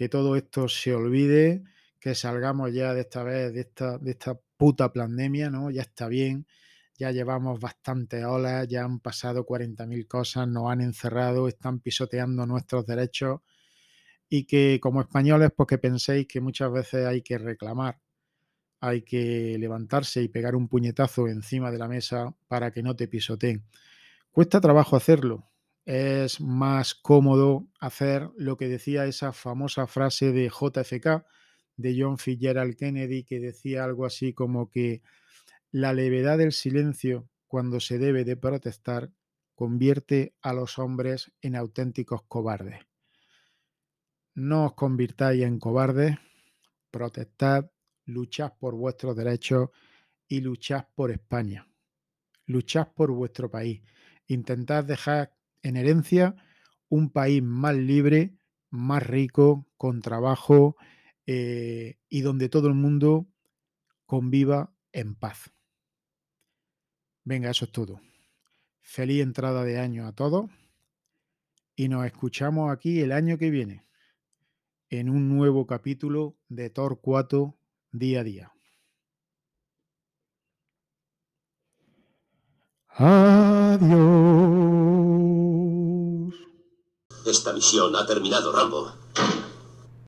que 0.00 0.08
todo 0.08 0.34
esto 0.34 0.66
se 0.66 0.94
olvide, 0.94 1.62
que 2.00 2.14
salgamos 2.14 2.72
ya 2.72 2.94
de 2.94 3.02
esta 3.02 3.22
vez, 3.22 3.52
de 3.52 3.60
esta, 3.60 3.98
de 3.98 4.12
esta 4.12 4.40
puta 4.56 4.90
pandemia, 4.94 5.50
¿no? 5.50 5.70
Ya 5.70 5.82
está 5.82 6.08
bien, 6.08 6.46
ya 6.98 7.10
llevamos 7.10 7.60
bastantes 7.60 8.24
olas, 8.24 8.66
ya 8.66 8.82
han 8.82 9.00
pasado 9.00 9.44
40.000 9.44 10.06
cosas, 10.08 10.48
nos 10.48 10.72
han 10.72 10.80
encerrado, 10.80 11.48
están 11.48 11.80
pisoteando 11.80 12.46
nuestros 12.46 12.86
derechos 12.86 13.42
y 14.30 14.46
que 14.46 14.80
como 14.80 15.02
españoles, 15.02 15.50
pues 15.54 15.66
que 15.66 15.76
penséis 15.76 16.26
que 16.26 16.40
muchas 16.40 16.72
veces 16.72 17.06
hay 17.06 17.20
que 17.20 17.36
reclamar, 17.36 18.00
hay 18.80 19.02
que 19.02 19.58
levantarse 19.58 20.22
y 20.22 20.28
pegar 20.28 20.56
un 20.56 20.66
puñetazo 20.66 21.28
encima 21.28 21.70
de 21.70 21.76
la 21.76 21.88
mesa 21.88 22.34
para 22.48 22.70
que 22.70 22.82
no 22.82 22.96
te 22.96 23.06
pisoteen. 23.06 23.66
Cuesta 24.32 24.62
trabajo 24.62 24.96
hacerlo, 24.96 25.49
es 25.92 26.40
más 26.40 26.94
cómodo 26.94 27.66
hacer 27.80 28.30
lo 28.36 28.56
que 28.56 28.68
decía 28.68 29.06
esa 29.06 29.32
famosa 29.32 29.88
frase 29.88 30.30
de 30.30 30.48
JFK, 30.48 31.26
de 31.76 31.96
John 31.98 32.16
Fitzgerald 32.16 32.76
Kennedy, 32.76 33.24
que 33.24 33.40
decía 33.40 33.82
algo 33.82 34.06
así 34.06 34.32
como 34.32 34.70
que 34.70 35.02
la 35.72 35.92
levedad 35.92 36.38
del 36.38 36.52
silencio 36.52 37.28
cuando 37.48 37.80
se 37.80 37.98
debe 37.98 38.24
de 38.24 38.36
protestar 38.36 39.10
convierte 39.56 40.36
a 40.42 40.52
los 40.52 40.78
hombres 40.78 41.32
en 41.42 41.56
auténticos 41.56 42.22
cobardes. 42.28 42.86
No 44.34 44.66
os 44.66 44.74
convirtáis 44.74 45.42
en 45.42 45.58
cobardes, 45.58 46.16
protestad, 46.92 47.68
luchad 48.04 48.52
por 48.60 48.76
vuestros 48.76 49.16
derechos 49.16 49.70
y 50.28 50.40
luchad 50.40 50.84
por 50.94 51.10
España. 51.10 51.66
Luchad 52.46 52.92
por 52.94 53.10
vuestro 53.10 53.50
país. 53.50 53.82
Intentad 54.28 54.84
dejar 54.84 55.34
en 55.62 55.76
herencia 55.76 56.36
un 56.88 57.10
país 57.10 57.42
más 57.42 57.74
libre, 57.74 58.36
más 58.70 59.06
rico, 59.06 59.66
con 59.76 60.02
trabajo 60.02 60.76
eh, 61.26 61.98
y 62.08 62.22
donde 62.22 62.48
todo 62.48 62.68
el 62.68 62.74
mundo 62.74 63.28
conviva 64.06 64.72
en 64.92 65.14
paz. 65.14 65.52
Venga, 67.24 67.50
eso 67.50 67.66
es 67.66 67.72
todo. 67.72 68.00
Feliz 68.82 69.22
entrada 69.22 69.64
de 69.64 69.78
año 69.78 70.06
a 70.06 70.12
todos 70.12 70.50
y 71.76 71.88
nos 71.88 72.04
escuchamos 72.04 72.72
aquí 72.72 73.00
el 73.00 73.12
año 73.12 73.38
que 73.38 73.50
viene 73.50 73.86
en 74.90 75.08
un 75.08 75.28
nuevo 75.28 75.66
capítulo 75.66 76.36
de 76.48 76.70
Torcuato 76.70 77.56
día 77.92 78.20
a 78.20 78.24
día. 78.24 78.52
Adiós. 82.98 84.99
Esta 87.24 87.52
misión 87.52 87.94
ha 87.96 88.06
terminado, 88.06 88.50
Rambo. 88.50 88.92